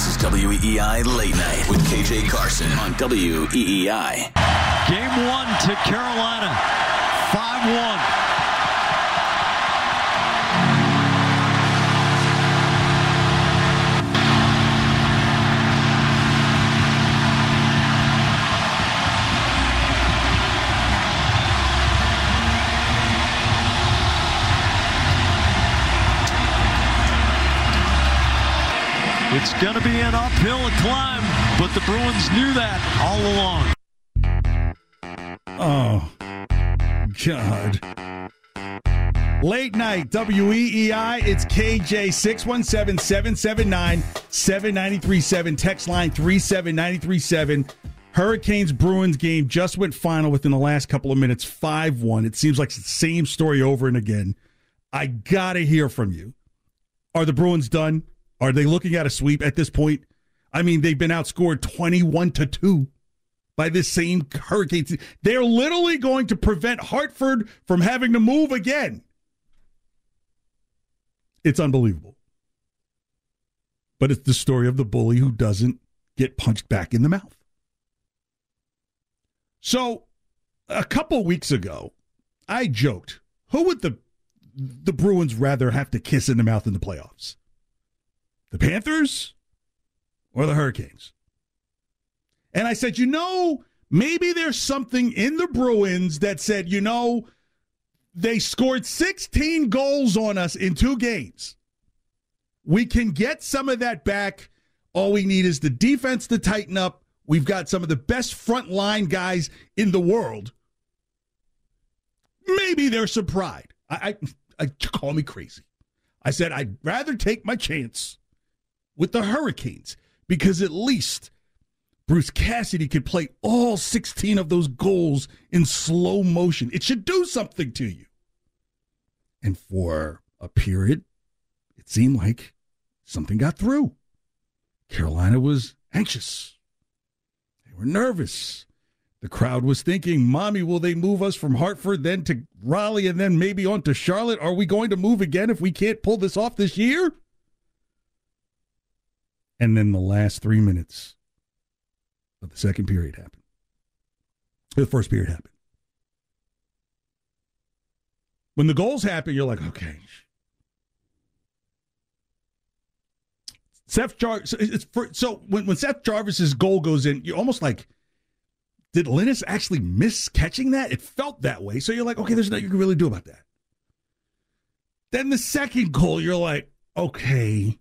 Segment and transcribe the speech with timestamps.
[0.00, 4.32] This is WEEI Late Night with KJ Carson on WEEI.
[4.88, 6.56] Game one to Carolina.
[7.30, 8.29] 5 1.
[29.32, 31.22] It's going to be an uphill climb,
[31.56, 33.72] but the Bruins knew that all along.
[35.46, 36.10] Oh,
[37.24, 37.78] God.
[39.44, 41.24] Late night, WEEI.
[41.24, 45.54] It's KJ 617 779 7937.
[45.54, 47.66] Text line 37937.
[48.10, 52.24] Hurricanes Bruins game just went final within the last couple of minutes 5 1.
[52.24, 54.34] It seems like it's the same story over and again.
[54.92, 56.34] I got to hear from you.
[57.14, 58.02] Are the Bruins done?
[58.40, 60.04] Are they looking at a sweep at this point?
[60.52, 62.88] I mean, they've been outscored 21 to 2
[63.56, 64.96] by this same Hurricanes.
[65.22, 69.02] They're literally going to prevent Hartford from having to move again.
[71.44, 72.16] It's unbelievable.
[73.98, 75.78] But it's the story of the bully who doesn't
[76.16, 77.36] get punched back in the mouth.
[79.60, 80.04] So,
[80.68, 81.92] a couple weeks ago,
[82.48, 83.98] I joked, who would the
[84.56, 87.36] the Bruins rather have to kiss in the mouth in the playoffs?
[88.50, 89.34] The Panthers
[90.32, 91.12] or the Hurricanes?
[92.52, 97.28] And I said, you know, maybe there's something in the Bruins that said, you know,
[98.14, 101.56] they scored 16 goals on us in two games.
[102.64, 104.50] We can get some of that back.
[104.92, 107.04] All we need is the defense to tighten up.
[107.26, 110.52] We've got some of the best front line guys in the world.
[112.46, 113.72] Maybe they're surprised.
[113.88, 114.16] I,
[114.58, 115.62] I, I call me crazy.
[116.22, 118.18] I said I'd rather take my chance
[118.96, 119.96] with the Hurricanes
[120.26, 121.30] because at least
[122.06, 126.70] Bruce Cassidy could play all 16 of those goals in slow motion.
[126.72, 128.06] It should do something to you.
[129.42, 131.04] And for a period,
[131.78, 132.52] it seemed like
[133.04, 133.94] something got through.
[134.88, 136.58] Carolina was anxious.
[137.64, 138.66] They were nervous.
[139.22, 143.20] The crowd was thinking, Mommy, will they move us from Hartford, then to Raleigh, and
[143.20, 144.40] then maybe on to Charlotte?
[144.40, 147.12] Are we going to move again if we can't pull this off this year?
[149.60, 151.14] And then the last three minutes
[152.42, 153.42] of the second period happened.
[154.74, 155.54] The first period happened.
[158.54, 159.98] When the goals happen, you're like, okay.
[163.86, 164.54] Seth Jarvis.
[165.12, 167.86] So when, when Seth Jarvis's goal goes in, you're almost like,
[168.92, 170.90] did Linus actually miss catching that?
[170.90, 171.80] It felt that way.
[171.80, 173.42] So you're like, okay, there's nothing you can really do about that.
[175.12, 177.78] Then the second goal, you're like, okay,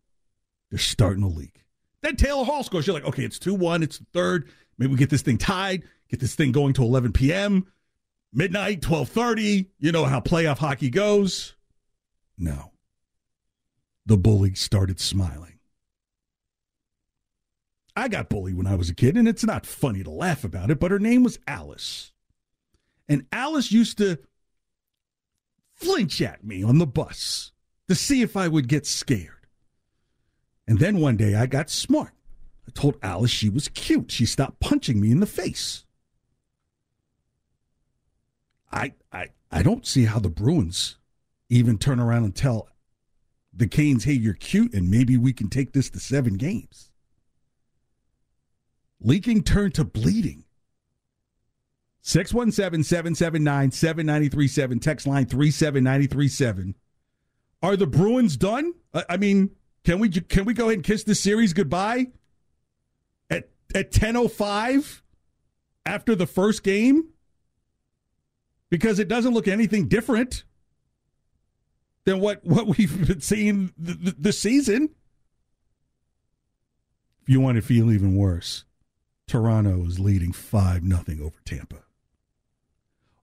[0.70, 1.64] they're starting to leak.
[2.02, 2.88] Then Taylor Hall scores.
[2.88, 3.84] You're like, okay, it's 2 1.
[3.84, 4.50] It's the third.
[4.78, 7.68] Maybe we get this thing tied, get this thing going to 11 p.m.,
[8.32, 9.70] midnight, 1230.
[9.80, 11.56] You know how playoff hockey goes.
[12.38, 12.72] No.
[14.06, 15.60] The bully started smiling.
[17.96, 20.72] I got bullied when I was a kid, and it's not funny to laugh about
[20.72, 22.14] it, but her name was Alice.
[23.10, 24.20] And Alice used to
[25.76, 27.52] flinch at me on the bus
[27.90, 29.39] to see if I would get scared.
[30.70, 32.12] And then one day I got smart.
[32.68, 34.12] I told Alice she was cute.
[34.12, 35.84] She stopped punching me in the face.
[38.72, 40.98] I I I don't see how the Bruins
[41.50, 42.70] even turn around and tell
[43.52, 46.92] the Canes, hey, you're cute, and maybe we can take this to seven games.
[49.02, 50.44] Leaking turned to bleeding.
[52.04, 56.76] 617 779 7937, text line 37937.
[57.64, 58.74] Are the Bruins done?
[58.94, 59.50] I mean,
[59.90, 62.12] Can we can we go ahead and kiss this series goodbye
[63.28, 65.02] at at 10:05
[65.84, 67.06] after the first game?
[68.70, 70.44] Because it doesn't look anything different
[72.06, 74.90] than what what we've been seeing this season.
[77.24, 78.66] If you want to feel even worse,
[79.26, 81.78] Toronto is leading 5 nothing over Tampa.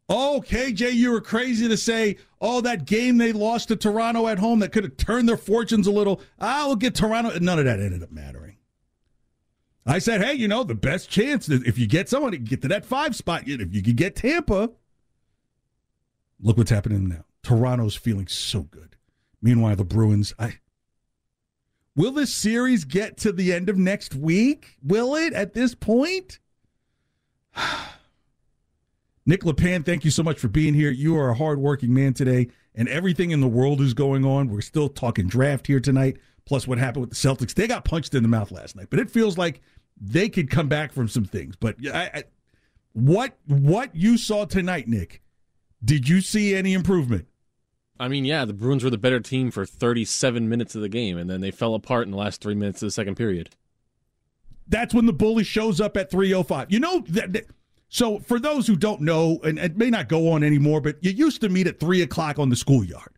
[0.09, 4.39] Oh, KJ, you were crazy to say, oh, that game they lost to Toronto at
[4.39, 6.21] home that could have turned their fortunes a little.
[6.39, 7.37] I'll get Toronto.
[7.41, 8.57] None of that ended up mattering.
[9.85, 12.69] I said, hey, you know, the best chance if you get someone to get to
[12.69, 14.71] that five spot, if you could get Tampa,
[16.41, 17.25] look what's happening now.
[17.43, 18.97] Toronto's feeling so good.
[19.41, 20.59] Meanwhile, the Bruins, I.
[21.95, 24.77] Will this series get to the end of next week?
[24.83, 26.41] Will it at this point?
[29.29, 30.91] Nick LePan, thank you so much for being here.
[30.91, 34.49] You are a hardworking man today, and everything in the world is going on.
[34.49, 37.53] We're still talking draft here tonight, plus what happened with the Celtics.
[37.53, 39.61] They got punched in the mouth last night, but it feels like
[40.01, 41.57] they could come back from some things.
[41.57, 42.25] But I, I,
[42.93, 45.23] what what you saw tonight, Nick?
[45.85, 47.27] Did you see any improvement?
[47.99, 51.17] I mean, yeah, the Bruins were the better team for 37 minutes of the game,
[51.19, 53.51] and then they fell apart in the last three minutes of the second period.
[54.69, 56.71] That's when the bully shows up at 3:05.
[56.71, 57.47] You know that, that
[57.89, 61.13] so, for those who don't know, and it may not go on anymore, but you
[61.13, 63.13] used to meet at three o'clock on the schoolyard.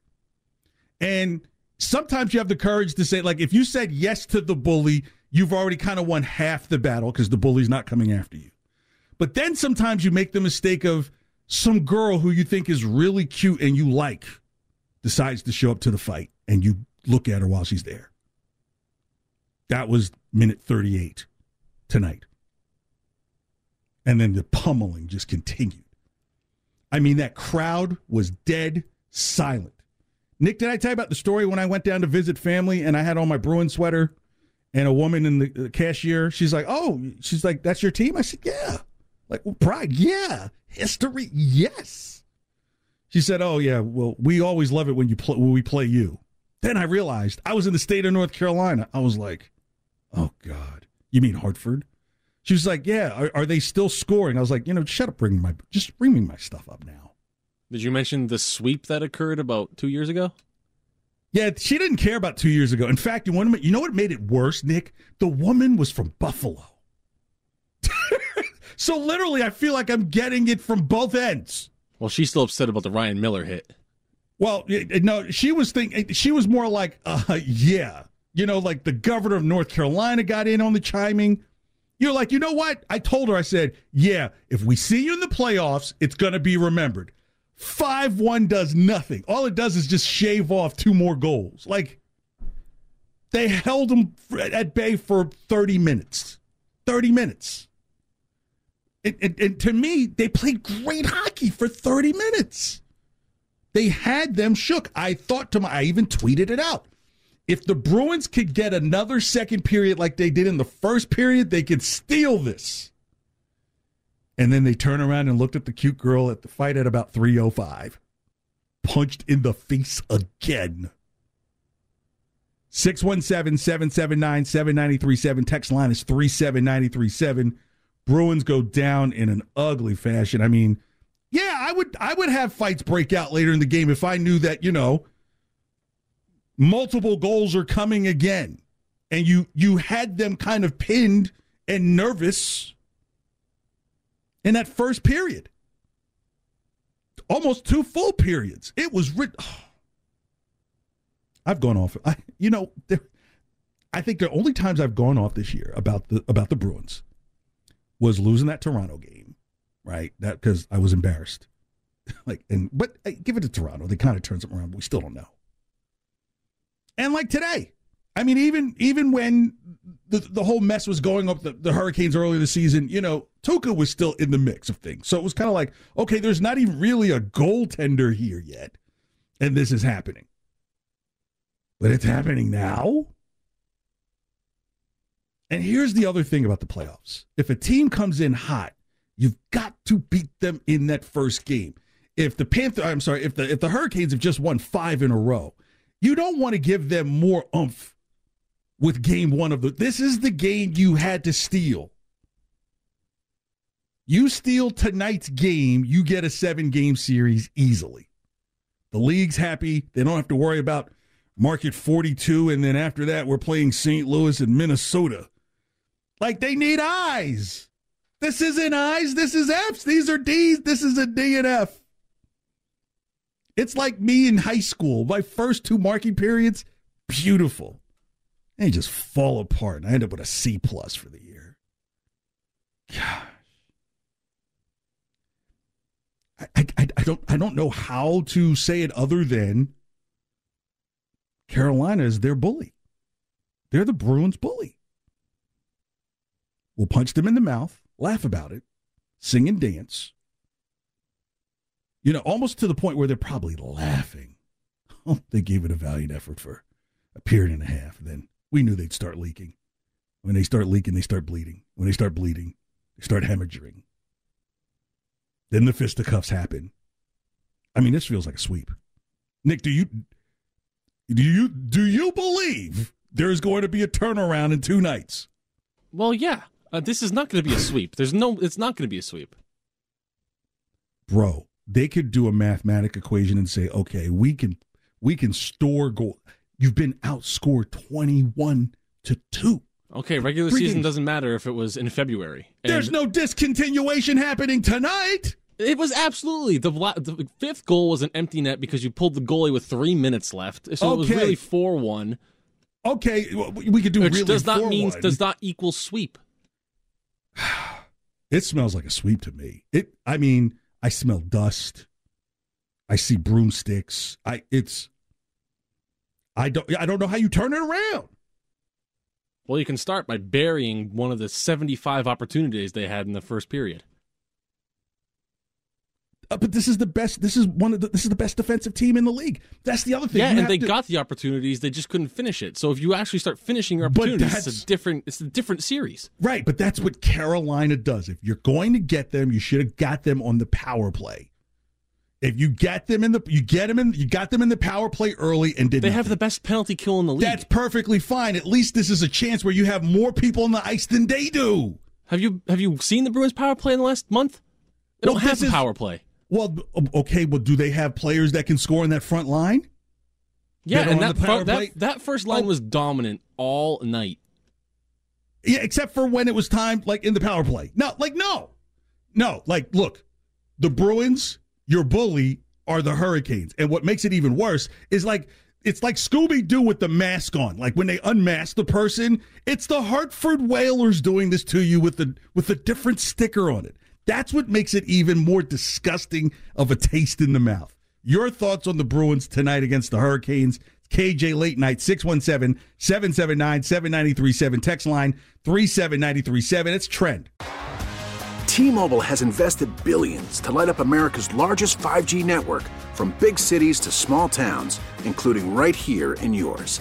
[1.01, 1.41] And
[1.79, 5.05] sometimes you have the courage to say, like, if you said yes to the bully,
[5.31, 8.51] you've already kind of won half the battle because the bully's not coming after you.
[9.17, 11.11] But then sometimes you make the mistake of
[11.47, 14.27] some girl who you think is really cute and you like
[15.03, 18.11] decides to show up to the fight and you look at her while she's there.
[19.71, 21.27] That was minute 38
[21.89, 22.25] tonight
[24.09, 25.85] and then the pummeling just continued.
[26.91, 29.75] I mean, that crowd was dead silent.
[30.41, 32.83] Nick, did I tell you about the story when I went down to visit family
[32.83, 34.15] and I had on my Bruin sweater
[34.73, 36.31] and a woman in the, the cashier?
[36.31, 38.79] She's like, "Oh, she's like, that's your team?" I said, "Yeah."
[39.29, 40.49] Like well, pride, yeah.
[40.69, 42.23] History, yes.
[43.09, 45.85] She said, "Oh yeah, well, we always love it when you play when we play
[45.85, 46.19] you."
[46.63, 48.89] Then I realized I was in the state of North Carolina.
[48.95, 49.53] I was like,
[50.15, 51.85] "Oh God, you mean Hartford?"
[52.49, 55.11] She was like, "Yeah, are, are, they still scoring?" I was like, "You know, shut
[55.11, 57.13] up, bring my just bring me my stuff up now."
[57.71, 60.33] Did you mention the sweep that occurred about two years ago?
[61.31, 62.87] Yeah, she didn't care about two years ago.
[62.87, 64.95] In fact, you want you know what made it worse, Nick?
[65.19, 66.65] The woman was from Buffalo.
[68.79, 71.69] so literally, I feel like I'm getting it from both ends.
[71.99, 73.75] Well, she's still upset about the Ryan Miller hit.
[74.39, 78.93] Well, no, she was thinking she was more like, uh, yeah, you know, like the
[78.93, 81.45] governor of North Carolina got in on the chiming.
[81.99, 82.85] You're like, you know what?
[82.89, 86.33] I told her, I said, yeah, if we see you in the playoffs, it's going
[86.33, 87.13] to be remembered.
[87.57, 89.25] 5 1 does nothing.
[89.27, 91.67] All it does is just shave off two more goals.
[91.67, 91.99] Like,
[93.33, 94.15] they held them
[94.53, 96.39] at bay for 30 minutes.
[96.87, 97.69] 30 minutes.
[99.05, 102.81] And, and, and to me, they played great hockey for 30 minutes.
[103.73, 104.91] They had them shook.
[104.95, 106.87] I thought to my, I even tweeted it out
[107.49, 111.49] if the Bruins could get another second period like they did in the first period,
[111.51, 112.93] they could steal this.
[114.37, 116.87] And then they turn around and looked at the cute girl at the fight at
[116.87, 117.99] about 305.
[118.85, 120.91] Punched in the face again.
[122.69, 125.45] 617 779 7937.
[125.45, 127.59] Text line is 37937.
[128.05, 130.41] Bruins go down in an ugly fashion.
[130.43, 130.81] I mean,
[131.31, 134.19] yeah, I would I would have fights break out later in the game if I
[134.19, 135.05] knew that, you know,
[136.59, 138.61] multiple goals are coming again.
[139.11, 141.33] And you you had them kind of pinned
[141.67, 142.75] and nervous
[144.45, 145.49] in that first period.
[147.31, 148.73] Almost two full periods.
[148.77, 149.61] It was rid- oh.
[151.47, 152.73] i've gone off I, you know
[153.95, 157.03] i think the only times i've gone off this year about the about the bruins
[157.99, 159.29] was losing that toronto game
[159.89, 160.13] right?
[160.21, 161.47] That because i was embarrassed.
[162.25, 163.87] Like and but hey, give it to toronto.
[163.87, 165.29] They kind of turns them around but we still don't know
[166.99, 167.73] and like today.
[168.15, 169.55] I mean, even even when
[170.09, 173.29] the the whole mess was going up the, the Hurricanes earlier this season, you know,
[173.43, 175.07] Tuukka was still in the mix of things.
[175.07, 178.77] So it was kind of like, okay, there's not even really a goaltender here yet,
[179.41, 180.27] and this is happening.
[181.81, 183.07] But it's happening now.
[185.51, 188.75] And here's the other thing about the playoffs: if a team comes in hot,
[189.17, 191.75] you've got to beat them in that first game.
[192.17, 195.13] If the Panther, I'm sorry, if the if the Hurricanes have just won five in
[195.13, 195.55] a row,
[196.01, 197.95] you don't want to give them more oomph
[198.81, 199.71] with game one of the.
[199.71, 201.91] This is the game you had to steal.
[204.07, 208.09] You steal tonight's game, you get a seven game series easily.
[208.91, 209.85] The league's happy.
[209.93, 210.91] They don't have to worry about
[211.37, 214.07] market 42, and then after that, we're playing St.
[214.09, 215.29] Louis and Minnesota.
[216.21, 217.69] Like they need eyes.
[218.21, 219.15] This isn't eyes.
[219.15, 219.85] This is F's.
[219.85, 220.61] These are D's.
[220.61, 221.79] This is a D and F.
[223.59, 225.05] It's like me in high school.
[225.05, 226.65] My first two marking periods,
[227.09, 227.81] beautiful.
[228.57, 229.83] They just fall apart.
[229.83, 231.57] And I end up with a C plus for the year.
[232.89, 233.25] Gosh.
[236.39, 239.75] I, I, I don't I don't know how to say it other than
[241.49, 242.75] Carolina is their bully.
[243.73, 244.77] They're the Bruins bully.
[246.77, 248.63] We'll punch them in the mouth, laugh about it,
[249.19, 250.13] sing and dance.
[252.09, 254.37] You know, almost to the point where they're probably laughing.
[255.07, 256.65] Oh, they gave it a valiant effort for
[257.15, 257.99] a period and a half.
[257.99, 259.55] And then we knew they'd start leaking.
[260.21, 261.63] When they start leaking, they start bleeding.
[261.77, 262.57] When they start bleeding,
[262.99, 263.85] they start hemorrhaging.
[265.51, 266.73] Then the fisticuffs happen.
[267.75, 268.71] I mean, this feels like a sweep.
[269.45, 269.87] Nick, do you
[271.09, 275.29] do you do you believe there's going to be a turnaround in two nights?
[275.91, 276.43] Well, yeah.
[276.71, 277.97] Uh, this is not going to be a sweep.
[277.97, 278.37] There's no.
[278.41, 279.35] It's not going to be a sweep.
[281.07, 284.57] Bro, they could do a mathematic equation and say, okay, we can
[285.01, 286.19] we can store goal.
[286.59, 289.63] You've been outscored twenty one to two.
[289.95, 292.49] Okay, regular Freaking- season doesn't matter if it was in February.
[292.65, 295.37] And There's no discontinuation happening tonight.
[295.59, 299.21] It was absolutely the, the fifth goal was an empty net because you pulled the
[299.21, 302.19] goalie with three minutes left, so it was really four one,
[302.85, 304.69] Okay, well, we could do which really does not 4-1.
[304.69, 306.19] mean does not equal sweep.
[308.31, 309.65] It smells like a sweep to me.
[309.73, 309.95] It.
[310.05, 311.87] I mean, I smell dust.
[312.89, 314.17] I see broomsticks.
[314.25, 314.43] I.
[314.51, 314.89] It's.
[316.37, 316.69] I don't.
[316.79, 318.09] I don't know how you turn it around.
[319.47, 323.21] Well, you can start by burying one of the seventy-five opportunities they had in the
[323.21, 323.83] first period.
[326.31, 327.23] Uh, but this is the best.
[327.23, 327.89] This is one of the.
[327.89, 329.41] This is the best defensive team in the league.
[329.65, 330.21] That's the other thing.
[330.21, 332.59] Yeah, You and they to- got the opportunities, they just couldn't finish it.
[332.59, 335.05] So if you actually start finishing your opportunities, it's that's- a different.
[335.07, 336.11] It's a different series.
[336.21, 336.45] right.
[336.45, 338.11] But that's what Carolina does.
[338.11, 341.31] If you're going to get them, you should have got them on the power play.
[342.21, 344.57] If you get them in the, you get them in, you got them in the
[344.57, 345.83] power play early and did.
[345.83, 347.23] They have the best penalty kill in the league.
[347.23, 348.35] That's perfectly fine.
[348.37, 351.07] At least this is a chance where you have more people on the ice than
[351.07, 351.79] they do.
[352.07, 354.41] Have you have you seen the Bruins power play in the last month?
[355.01, 356.03] They Well, don't have a power play.
[356.31, 356.57] Well,
[356.95, 359.67] okay, but do they have players that can score in that front line?
[360.65, 361.17] Yeah, and that,
[361.47, 362.49] that that first line Oh.
[362.49, 364.19] was dominant all night.
[365.45, 367.71] Yeah, except for when it was time, like in the power play.
[367.75, 368.51] No, like no,
[369.15, 369.43] no.
[369.47, 370.05] Like, look,
[370.59, 375.29] the Bruins, your bully, are the Hurricanes, and what makes it even worse is like
[375.65, 377.57] it's like Scooby Doo with the mask on.
[377.57, 381.97] Like when they unmask the person, it's the Hartford Whalers doing this to you with
[381.97, 383.77] the with a different sticker on it.
[384.09, 387.75] That's what makes it even more disgusting of a taste in the mouth.
[388.03, 390.59] Your thoughts on the Bruins tonight against the Hurricanes?
[390.89, 394.61] KJ Late Night, 617 779 7937.
[394.63, 395.13] Text line
[395.45, 396.73] 37937.
[396.73, 397.29] It's Trend.
[398.47, 402.63] T-Mobile has invested billions to light up America's largest 5G network
[402.95, 406.81] from big cities to small towns, including right here in yours.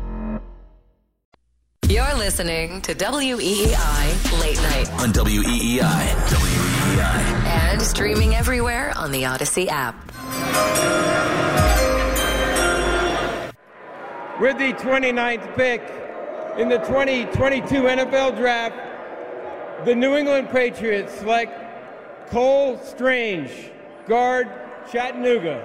[1.91, 5.81] You're listening to WEEI Late Night On WEEI.
[5.81, 7.45] WEEI.
[7.47, 9.93] and streaming everywhere on the Audacy app.
[14.39, 15.81] With the 29th pick
[16.57, 21.51] in the 2022 NFL Draft, the New England Patriots select
[22.29, 23.51] Cole Strange,
[24.07, 24.49] guard,
[24.89, 25.61] Chattanooga.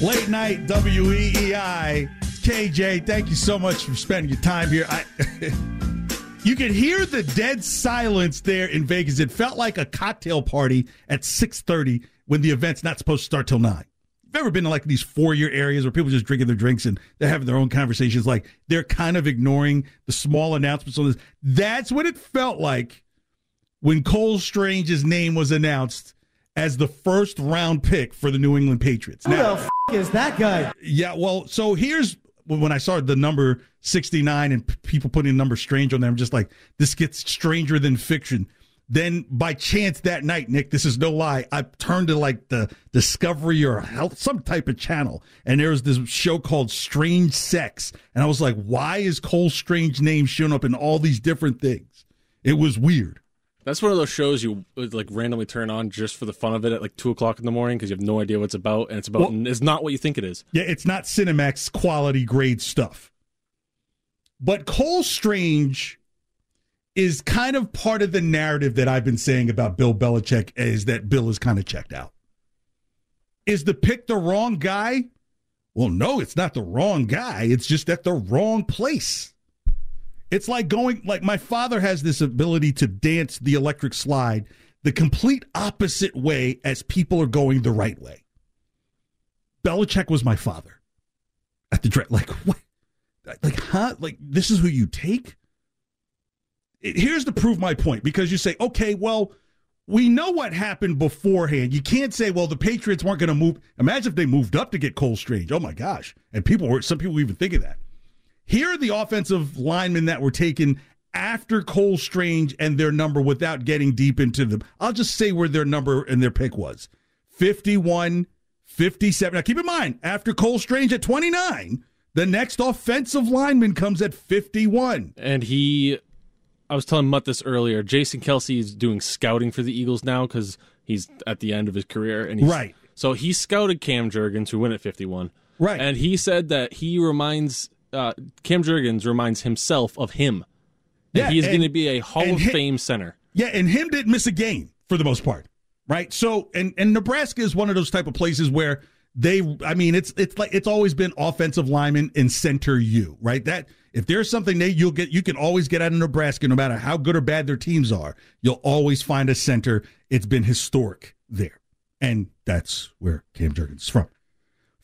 [0.00, 2.19] Late night WEEI.
[2.42, 4.86] KJ, thank you so much for spending your time here.
[4.88, 5.04] I,
[6.44, 9.18] you could hear the dead silence there in Vegas.
[9.18, 13.46] It felt like a cocktail party at 6:30 when the event's not supposed to start
[13.46, 13.84] till 9.
[14.24, 16.98] You've ever been to like these four-year areas where people just drinking their drinks and
[17.18, 21.16] they're having their own conversations like they're kind of ignoring the small announcements on this.
[21.42, 23.02] That's what it felt like
[23.80, 26.14] when Cole Strange's name was announced
[26.56, 29.26] as the first round pick for the New England Patriots.
[29.26, 30.72] Who the f- is that guy?
[30.82, 32.16] Yeah, well, so here's
[32.58, 36.16] when I saw the number 69 and people putting the number strange on there, I'm
[36.16, 38.48] just like, this gets stranger than fiction.
[38.92, 42.68] Then by chance that night, Nick, this is no lie, I turned to like the
[42.92, 47.92] Discovery or health, some type of channel, and there was this show called Strange Sex.
[48.16, 51.60] And I was like, why is Cole Strange name showing up in all these different
[51.60, 52.04] things?
[52.42, 53.20] It was weird.
[53.64, 56.54] That's one of those shows you uh, like randomly turn on just for the fun
[56.54, 58.46] of it at like two o'clock in the morning because you have no idea what
[58.46, 60.44] it's about, and it's about well, it's not what you think it is.
[60.52, 63.12] Yeah, it's not Cinemax quality grade stuff.
[64.40, 66.00] But Cole Strange
[66.94, 70.86] is kind of part of the narrative that I've been saying about Bill Belichick is
[70.86, 72.12] that Bill is kind of checked out.
[73.46, 75.04] Is the pick the wrong guy?
[75.74, 77.44] Well, no, it's not the wrong guy.
[77.44, 79.34] It's just at the wrong place.
[80.30, 84.46] It's like going like my father has this ability to dance the electric slide
[84.82, 88.24] the complete opposite way as people are going the right way.
[89.62, 90.80] Belichick was my father
[91.70, 92.10] at the draft.
[92.10, 92.58] Like what?
[93.42, 93.96] Like huh?
[93.98, 95.36] Like this is who you take?
[96.80, 99.32] It, here's to prove my point because you say, okay, well,
[99.86, 101.74] we know what happened beforehand.
[101.74, 103.58] You can't say, well, the Patriots weren't going to move.
[103.78, 105.52] Imagine if they moved up to get Cole Strange.
[105.52, 106.14] Oh my gosh!
[106.32, 107.76] And people were some people were even thinking that.
[108.50, 110.80] Here are the offensive linemen that were taken
[111.14, 114.62] after Cole Strange and their number without getting deep into them.
[114.80, 116.88] I'll just say where their number and their pick was
[117.28, 118.26] 51,
[118.64, 119.36] 57.
[119.36, 124.12] Now keep in mind, after Cole Strange at 29, the next offensive lineman comes at
[124.12, 125.14] 51.
[125.16, 126.00] And he,
[126.68, 130.26] I was telling Mutt this earlier, Jason Kelce is doing scouting for the Eagles now
[130.26, 132.26] because he's at the end of his career.
[132.26, 132.74] and Right.
[132.96, 135.30] So he scouted Cam Jurgens, who went at 51.
[135.60, 135.80] Right.
[135.80, 140.44] And he said that he reminds uh, Cam Jurgens reminds himself of him.
[141.12, 143.16] That Yeah, he is going to be a Hall of hi- Fame center.
[143.32, 145.46] Yeah, and him didn't miss a game for the most part,
[145.88, 146.12] right?
[146.12, 148.82] So, and and Nebraska is one of those type of places where
[149.14, 153.44] they, I mean, it's it's like it's always been offensive lineman and center you, right?
[153.44, 156.54] That if there's something that you'll get, you can always get out of Nebraska, no
[156.54, 158.14] matter how good or bad their teams are.
[158.40, 159.82] You'll always find a center.
[160.10, 161.60] It's been historic there,
[162.00, 164.08] and that's where Cam Jurgens is from.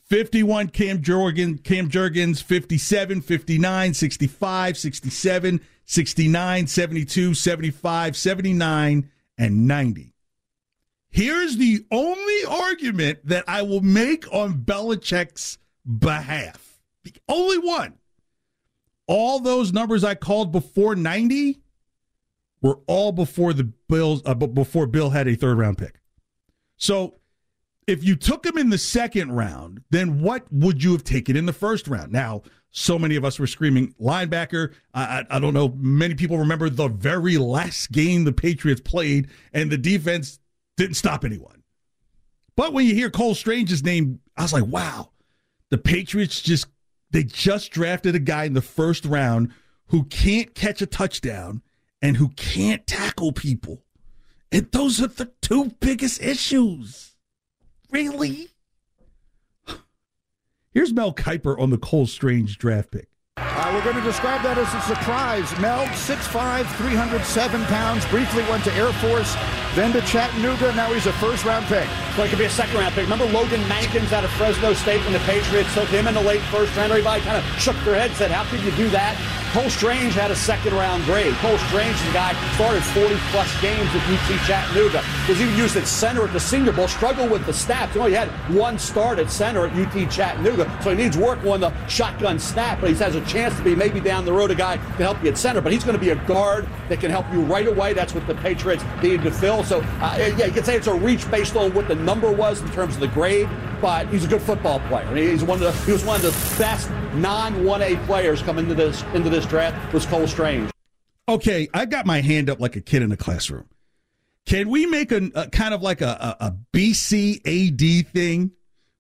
[0.07, 10.13] 51 Cam Jurgens, Cam Jurgens 57, 59, 65, 67, 69, 72, 75, 79 and 90.
[11.11, 16.81] Here's the only argument that I will make on Belichick's behalf.
[17.05, 17.95] The only one.
[19.09, 21.61] All those numbers I called before 90
[22.61, 26.01] were all before the Bills uh, before Bill had a third round pick.
[26.77, 27.15] So
[27.87, 31.47] if you took him in the second round, then what would you have taken in
[31.47, 32.13] the first round?
[32.13, 34.75] Now, so many of us were screaming linebacker.
[34.93, 35.73] I, I, I don't know.
[35.77, 40.41] Many people remember the very last game the Patriots played, and the defense
[40.77, 41.63] didn't stop anyone.
[42.57, 45.11] But when you hear Cole Strange's name, I was like, wow,
[45.71, 46.67] the Patriots just
[47.11, 49.53] they just drafted a guy in the first round
[49.87, 51.63] who can't catch a touchdown
[52.03, 53.85] and who can't tackle people.
[54.51, 57.16] And those are the two biggest issues.
[57.91, 58.49] Really?
[60.73, 63.09] Here's Mel Kiper on the Cole Strange draft pick.
[63.39, 65.45] Uh, we're going to describe that as a surprise.
[65.61, 69.37] Mel, 6'5", 307 pounds, briefly went to Air Force,
[69.75, 70.73] then to Chattanooga.
[70.75, 71.87] Now he's a first-round pick.
[72.17, 73.05] Well, it could be a second-round pick.
[73.05, 76.41] Remember Logan Mankins out of Fresno State when the Patriots took him in the late
[76.49, 76.93] first round?
[76.93, 79.17] Everybody kind of shook their head, said, how could you do that?
[79.57, 81.33] Cole Strange had a second-round grade.
[81.37, 85.03] Cole Strange is a guy started 40-plus games at UT Chattanooga.
[85.27, 86.87] Was even used at center at the Senior Bowl.
[86.87, 87.95] Struggled with the snaps.
[87.95, 91.61] He only had one start at center at UT Chattanooga, so he needs work on
[91.61, 94.55] the shotgun snap, but he has a chance to be maybe down the road a
[94.55, 95.63] guy to help you at center.
[95.63, 97.95] But he's going to be a guard that can help you right away.
[97.95, 99.65] That's what the Patriots needed to fill.
[99.65, 102.61] So, uh, yeah, you can say it's a reach based on what the number was
[102.61, 103.49] in terms of the grade,
[103.81, 105.15] but he's a good football player.
[105.15, 109.03] He's one of the, he was one of the best non-1A players coming into this
[109.15, 110.71] into this draft was Cole Strange.
[111.29, 113.69] Okay, I got my hand up like a kid in a classroom.
[114.47, 118.53] Can we make a, a kind of like a, a, a BCAD thing,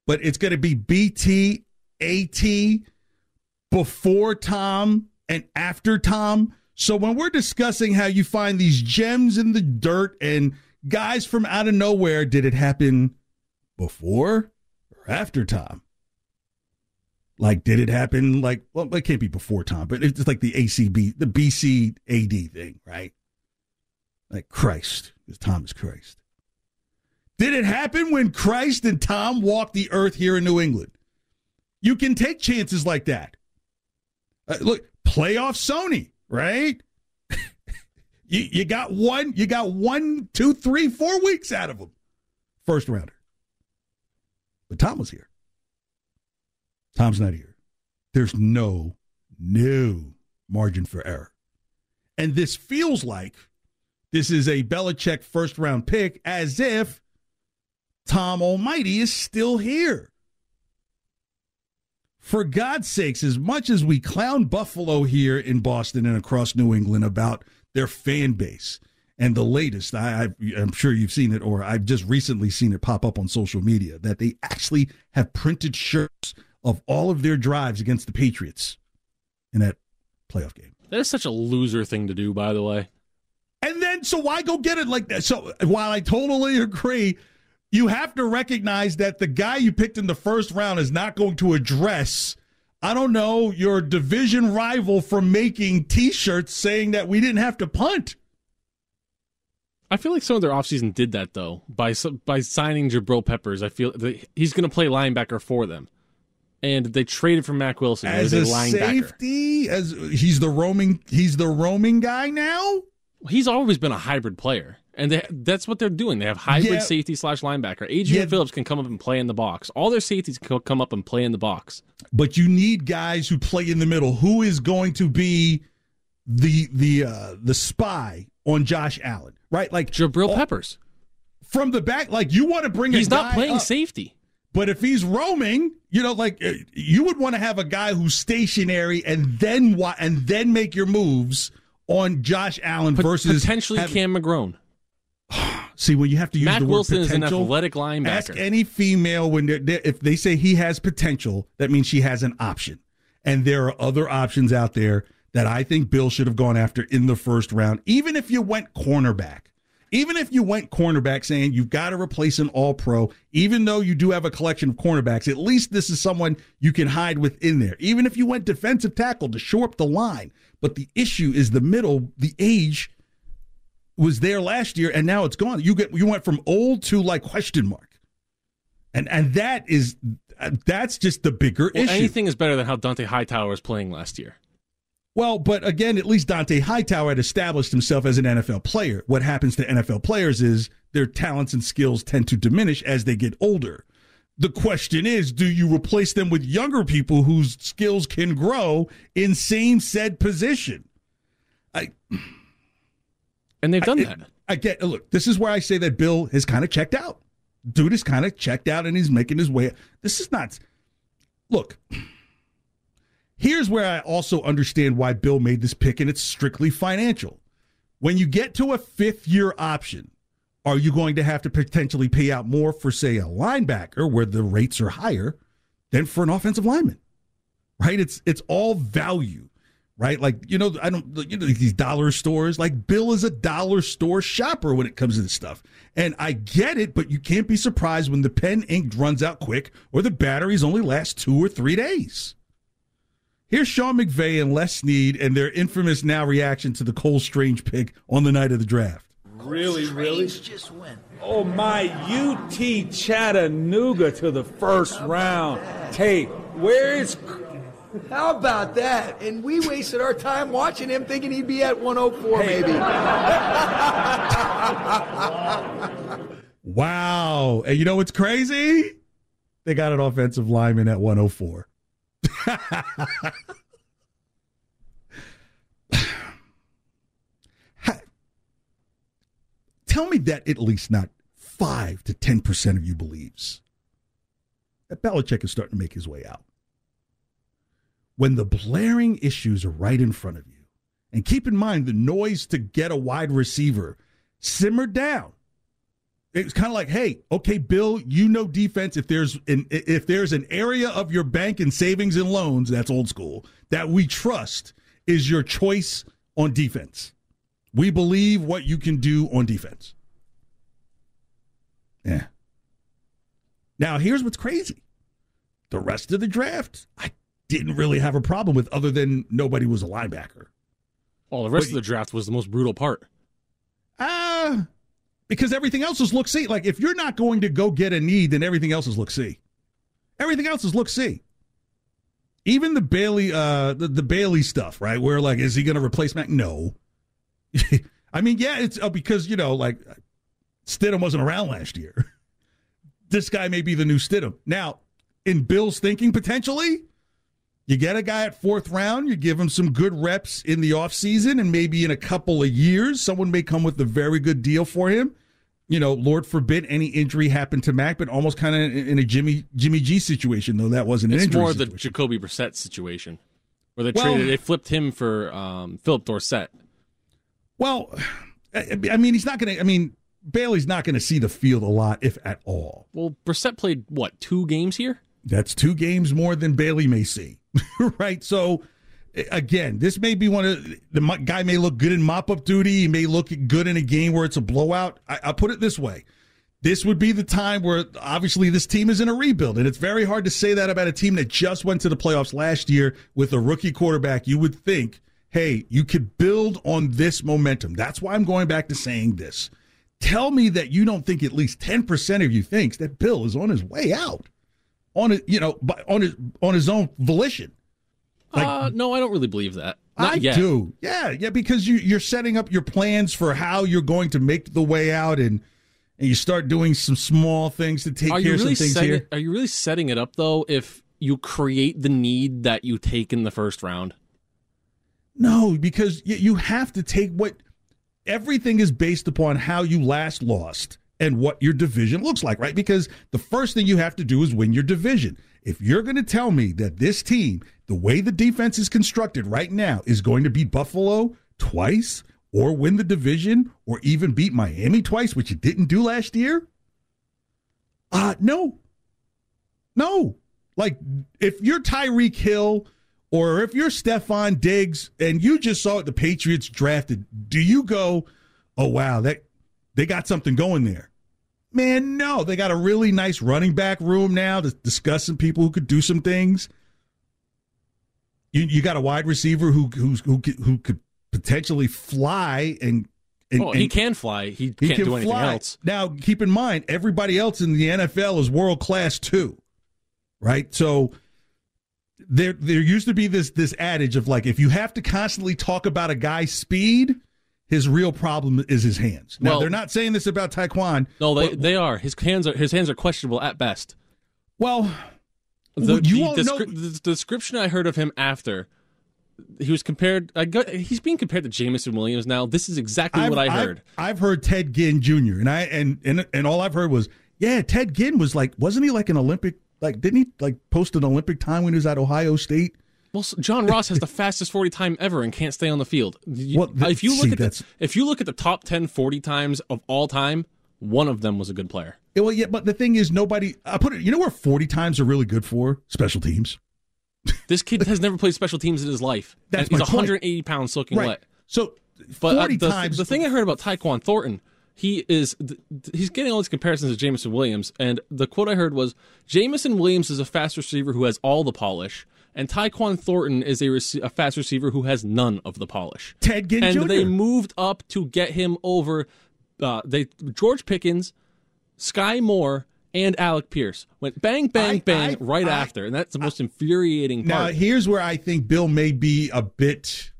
[0.07, 1.62] but it's going to be BTAT
[3.71, 6.53] before Tom and after Tom?
[6.75, 10.55] So when we're discussing how you find these gems in the dirt and
[10.89, 13.15] guys from out of nowhere, did it happen
[13.79, 14.51] before or
[15.09, 15.83] after Tom?
[17.38, 18.40] Like, did it happen?
[18.40, 22.53] Like, well, it can't be before Tom, but it's like the ACB, the BC AD
[22.53, 23.12] thing, right?
[24.31, 26.19] Like Christ, because Tom is Christ.
[27.38, 30.92] Did it happen when Christ and Tom walked the earth here in New England?
[31.83, 33.37] You can take chances like that.
[34.49, 36.81] Uh, look, playoff Sony, right?
[38.27, 41.90] you, you got one, you got one, two, three, four weeks out of them.
[42.64, 43.12] First rounder.
[44.69, 45.29] But Tom was here.
[46.97, 47.57] Tom's not here.
[48.15, 48.97] There's no,
[49.39, 50.15] no
[50.49, 51.33] margin for error.
[52.19, 53.35] And this feels like
[54.13, 57.03] this is a Belichick first round pick as if
[58.07, 60.11] Tom Almighty is still here.
[62.19, 66.75] For God's sakes, as much as we clown Buffalo here in Boston and across New
[66.75, 68.81] England about their fan base
[69.19, 72.83] and the latest, I, am sure you've seen it, or I've just recently seen it
[72.83, 77.37] pop up on social media, that they actually have printed shirts of all of their
[77.37, 78.77] drives against the Patriots
[79.53, 79.77] in that
[80.31, 80.75] playoff game.
[80.91, 82.89] That is such a loser thing to do, by the way.
[83.63, 85.25] And then, so why go get it like that?
[85.25, 87.17] So while I totally agree,
[87.73, 91.17] you have to recognize that the guy you picked in the first round is not
[91.17, 92.37] going to address,
[92.83, 97.57] I don't know, your division rival from making t shirts saying that we didn't have
[97.59, 98.17] to punt.
[99.90, 101.94] I feel like some of their offseason did that though by
[102.25, 103.62] by signing Jabril Peppers.
[103.62, 103.92] I feel
[104.35, 105.88] he's going to play linebacker for them
[106.62, 109.68] and they traded for Mack Wilson as, as a, a safety.
[109.68, 112.83] As he's the roaming, he's the roaming guy now.
[113.29, 116.18] He's always been a hybrid player, and they, that's what they're doing.
[116.18, 116.79] They have hybrid yeah.
[116.81, 117.87] safety slash linebacker.
[117.88, 118.27] Adrian yeah.
[118.27, 119.70] Phillips can come up and play in the box.
[119.70, 121.83] All their safeties can come up and play in the box.
[122.12, 124.14] But you need guys who play in the middle.
[124.14, 125.62] Who is going to be
[126.27, 129.35] the the uh, the spy on Josh Allen?
[129.51, 130.79] Right, like Jabril Peppers
[131.47, 132.11] from the back.
[132.11, 132.93] Like you want to bring.
[132.93, 133.63] Him he's not playing up.
[133.63, 134.15] safety.
[134.53, 137.93] But if he's roaming, you know, like uh, you would want to have a guy
[137.93, 141.51] who's stationary and then what, and then make your moves
[141.89, 144.55] on Josh Allen versus potentially having, Cam McGrone.
[145.77, 148.09] See, when you have to use Matt the word Wilson potential, is an athletic linebacker.
[148.09, 152.01] Ask any female when they're, they're, if they say he has potential, that means she
[152.01, 152.79] has an option,
[153.27, 155.05] and there are other options out there
[155.37, 158.40] that I think Bill should have gone after in the first round, even if you
[158.40, 159.40] went cornerback.
[159.92, 163.81] Even if you went cornerback saying you've got to replace an all pro, even though
[163.81, 167.18] you do have a collection of cornerbacks, at least this is someone you can hide
[167.18, 167.77] within there.
[167.79, 170.33] Even if you went defensive tackle to shore up the line.
[170.61, 172.90] But the issue is the middle, the age
[173.96, 175.61] was there last year and now it's gone.
[175.61, 178.01] You get you went from old to like question mark.
[178.94, 179.96] And and that is
[180.64, 181.92] that's just the bigger well, issue.
[181.92, 184.37] Anything is better than how Dont'a Hightower was playing last year.
[185.17, 189.03] Well, but again, at least Dont'a Hightower had established himself as an NFL player.
[189.07, 193.17] What happens to NFL players is their talents and skills tend to diminish as they
[193.17, 193.87] get older.
[194.37, 199.35] The question is, do you replace them with younger people whose skills can grow in
[199.35, 200.87] same said position?
[201.75, 201.93] I
[203.63, 204.19] and they've done I, that.
[204.51, 205.11] I get look.
[205.13, 207.23] This is where I say that Bill has kind of checked out.
[207.67, 209.73] Dude is kind of checked out, and he's making his way.
[210.03, 210.59] This is not.
[211.49, 211.79] Look,
[213.37, 217.40] Here's where I also understand why Bill made this pick, and it's strictly financial.
[217.99, 220.11] When you get to a fifth year option,
[220.64, 224.27] are you going to have to potentially pay out more for, say, a linebacker where
[224.27, 225.37] the rates are higher
[225.90, 226.99] than for an offensive lineman?
[227.79, 228.01] Right?
[228.01, 229.51] It's it's all value,
[229.99, 230.18] right?
[230.18, 232.59] Like you know, I don't you know these dollar stores.
[232.59, 235.62] Like Bill is a dollar store shopper when it comes to this stuff,
[235.94, 236.94] and I get it.
[236.94, 240.64] But you can't be surprised when the pen ink runs out quick or the batteries
[240.64, 242.35] only last two or three days.
[243.49, 247.65] Here's Sean McVay and Les Snead and their infamous now reaction to the Cole Strange
[247.65, 249.07] pick on the night of the draft.
[249.37, 250.27] Really, really?
[250.27, 250.99] Just win.
[251.23, 255.61] Oh my UT Chattanooga to the first round.
[255.95, 257.17] Hey, where is
[258.11, 259.23] how about that?
[259.23, 262.63] And we wasted our time watching him thinking he'd be at 104 hey.
[262.63, 262.73] maybe.
[266.65, 267.63] wow.
[267.65, 268.97] And you know what's crazy?
[269.65, 271.69] They got an offensive lineman at 104.
[279.87, 283.63] Tell me that at least not five to ten percent of you believes
[284.89, 286.45] that Belichick is starting to make his way out.
[288.17, 290.53] When the blaring issues are right in front of you,
[291.13, 293.97] and keep in mind the noise to get a wide receiver
[294.39, 295.33] simmered down
[296.37, 298.96] it's kind of like, hey, okay, Bill, you know defense.
[298.96, 302.90] If there's an if there's an area of your bank and savings and loans that's
[302.90, 304.75] old school that we trust
[305.07, 306.05] is your choice
[306.37, 307.12] on defense.
[307.75, 309.94] We believe what you can do on defense.
[312.05, 312.27] Yeah.
[313.79, 314.83] Now, here's what's crazy
[315.70, 317.12] the rest of the draft, I
[317.49, 320.46] didn't really have a problem with, other than nobody was a linebacker.
[321.31, 323.03] Well, the rest but, of the draft was the most brutal part.
[323.99, 324.62] Ah, uh,
[325.29, 326.47] because everything else is look see.
[326.47, 329.11] Like if you're not going to go get a need, then everything else is look
[329.11, 329.39] see.
[330.19, 331.23] Everything else is look see.
[332.45, 335.01] Even the Bailey, uh, the, the Bailey stuff, right?
[335.01, 336.29] Where like, is he going to replace Mac?
[336.29, 336.77] No.
[338.12, 339.79] I mean, yeah, it's uh, because you know, like
[340.67, 342.12] Stidham wasn't around last year.
[343.09, 344.35] this guy may be the new Stidham.
[344.47, 344.81] Now,
[345.25, 346.85] in Bill's thinking, potentially,
[347.67, 350.71] you get a guy at fourth round, you give him some good reps in the
[350.71, 354.41] offseason, and maybe in a couple of years, someone may come with a very good
[354.41, 355.15] deal for him.
[355.69, 359.05] You know, Lord forbid any injury happened to Mac, but almost kind of in a
[359.05, 361.41] Jimmy Jimmy G situation, though that wasn't an it's injury.
[361.41, 361.73] more situation.
[361.73, 363.19] the Jacoby Brissett situation,
[363.75, 366.51] where they well, traded, they flipped him for um, Phillip Dorsett.
[367.59, 367.93] Well,
[368.55, 369.61] I mean, he's not going to.
[369.61, 369.97] I mean,
[370.31, 372.87] Bailey's not going to see the field a lot, if at all.
[372.93, 375.01] Well, Brissett played what two games here?
[375.27, 377.39] That's two games more than Bailey may see.
[377.99, 378.23] right?
[378.23, 378.62] So
[379.31, 382.81] again, this may be one of the guy may look good in mop up duty.
[382.81, 385.01] He may look good in a game where it's a blowout.
[385.09, 386.05] I, I'll put it this way.
[386.62, 389.79] This would be the time where obviously this team is in a rebuild, and it's
[389.79, 392.71] very hard to say that about a team that just went to the playoffs last
[392.71, 394.27] year with a rookie quarterback.
[394.27, 397.75] You would think, hey, you could build on this momentum.
[397.75, 399.51] That's why I'm going back to saying this.
[400.01, 403.37] Tell me that you don't think at least 10% of you thinks that Bill is
[403.37, 404.27] on his way out
[404.97, 407.53] on it, you know, on his on his own volition.
[408.33, 409.79] Like, uh, no, I don't really believe that.
[409.99, 410.35] Not I yet.
[410.35, 410.75] do.
[410.81, 414.53] Yeah, yeah, because you you're setting up your plans for how you're going to make
[414.53, 415.41] the way out, and
[415.99, 418.81] and you start doing some small things to take are care really of some things
[418.81, 418.95] here.
[418.97, 420.45] It, are you really setting it up though?
[420.49, 423.95] If you create the need that you take in the first round.
[425.15, 427.37] No, because you have to take what
[428.07, 432.55] everything is based upon how you last lost and what your division looks like, right?
[432.55, 435.19] Because the first thing you have to do is win your division.
[435.43, 439.27] If you're going to tell me that this team, the way the defense is constructed
[439.27, 444.33] right now, is going to beat Buffalo twice or win the division or even beat
[444.33, 446.47] Miami twice, which it didn't do last year,
[447.93, 448.59] uh, no.
[449.75, 450.17] No.
[450.57, 450.79] Like,
[451.21, 452.67] if you're Tyreek Hill
[453.11, 458.07] or if you're Stefon Diggs and you just saw the Patriots drafted, do you go,
[458.57, 459.26] oh, wow, that
[459.77, 460.91] they got something going there.
[461.53, 465.45] Man, no, they got a really nice running back room now to discuss some people
[465.45, 466.49] who could do some things.
[468.33, 470.81] You, you got a wide receiver who who's, who who could
[471.12, 472.89] potentially fly and.
[473.31, 474.31] and oh, he and can fly.
[474.31, 475.33] He, he can't can do anything fly.
[475.35, 475.57] else.
[475.62, 479.41] Now, keep in mind, everybody else in the NFL is world class too,
[480.21, 480.53] right?
[480.53, 480.93] So
[481.99, 485.35] there there used to be this this adage of like if you have to constantly
[485.35, 486.97] talk about a guy's speed
[487.49, 489.19] his real problem is his hands.
[489.21, 490.87] Now well, they're not saying this about Tyquan.
[491.01, 491.79] No, they but, they are.
[491.79, 493.77] His hands are his hands are questionable at best.
[494.39, 494.71] Well,
[495.55, 498.49] the, the, descri- the, description I heard of him after
[499.41, 500.13] he was compared.
[500.15, 502.27] I got, he's being compared to Jameson Williams now.
[502.27, 503.63] This is exactly I've, what I heard.
[503.79, 505.21] I've, I've, heard Ted Ginn Jr.
[505.21, 508.65] and I and, and and all I've heard was yeah, Ted Ginn was like wasn't
[508.65, 511.67] he like an Olympic like didn't he like post an Olympic time when he was
[511.67, 512.57] at Ohio State?
[512.97, 515.99] Well, John Ross has the fastest 40 time ever and can't stay on the field.
[516.07, 519.01] well, if you look see, at the, if you look at the top 10 40
[519.01, 520.25] times of all time,
[520.59, 521.77] one of them was a good player.
[521.95, 523.35] Yeah, well, yeah, but the thing is, nobody.
[523.45, 523.83] I put it.
[523.83, 526.39] You know where 40 times are really good for special teams.
[527.29, 529.15] This kid has never played special teams in his life.
[529.31, 530.27] That's he's 180 point.
[530.27, 530.89] pounds soaking right.
[530.89, 531.05] wet.
[531.29, 531.55] So,
[532.01, 532.77] but uh, the, times.
[532.79, 534.21] The thing I heard about Tyquan Thornton
[534.57, 535.15] he is
[535.75, 538.75] he's getting all these comparisons to Jameson Williams, and the quote I heard was
[539.07, 543.43] Jameson Williams is a fast receiver who has all the polish, and Tyquan Thornton is
[543.43, 545.95] a, rec- a fast receiver who has none of the polish.
[546.01, 546.67] Ted Ginn and Jr.
[546.67, 548.89] they moved up to get him over.
[549.41, 550.95] Uh, they George Pickens,
[551.59, 555.75] Skyy Moore, and Alec Pierce went bang, bang, I, bang I, right I, after, and
[555.75, 557.09] that's the most infuriating part.
[557.09, 559.93] Now, here's where I think Bill may be a bit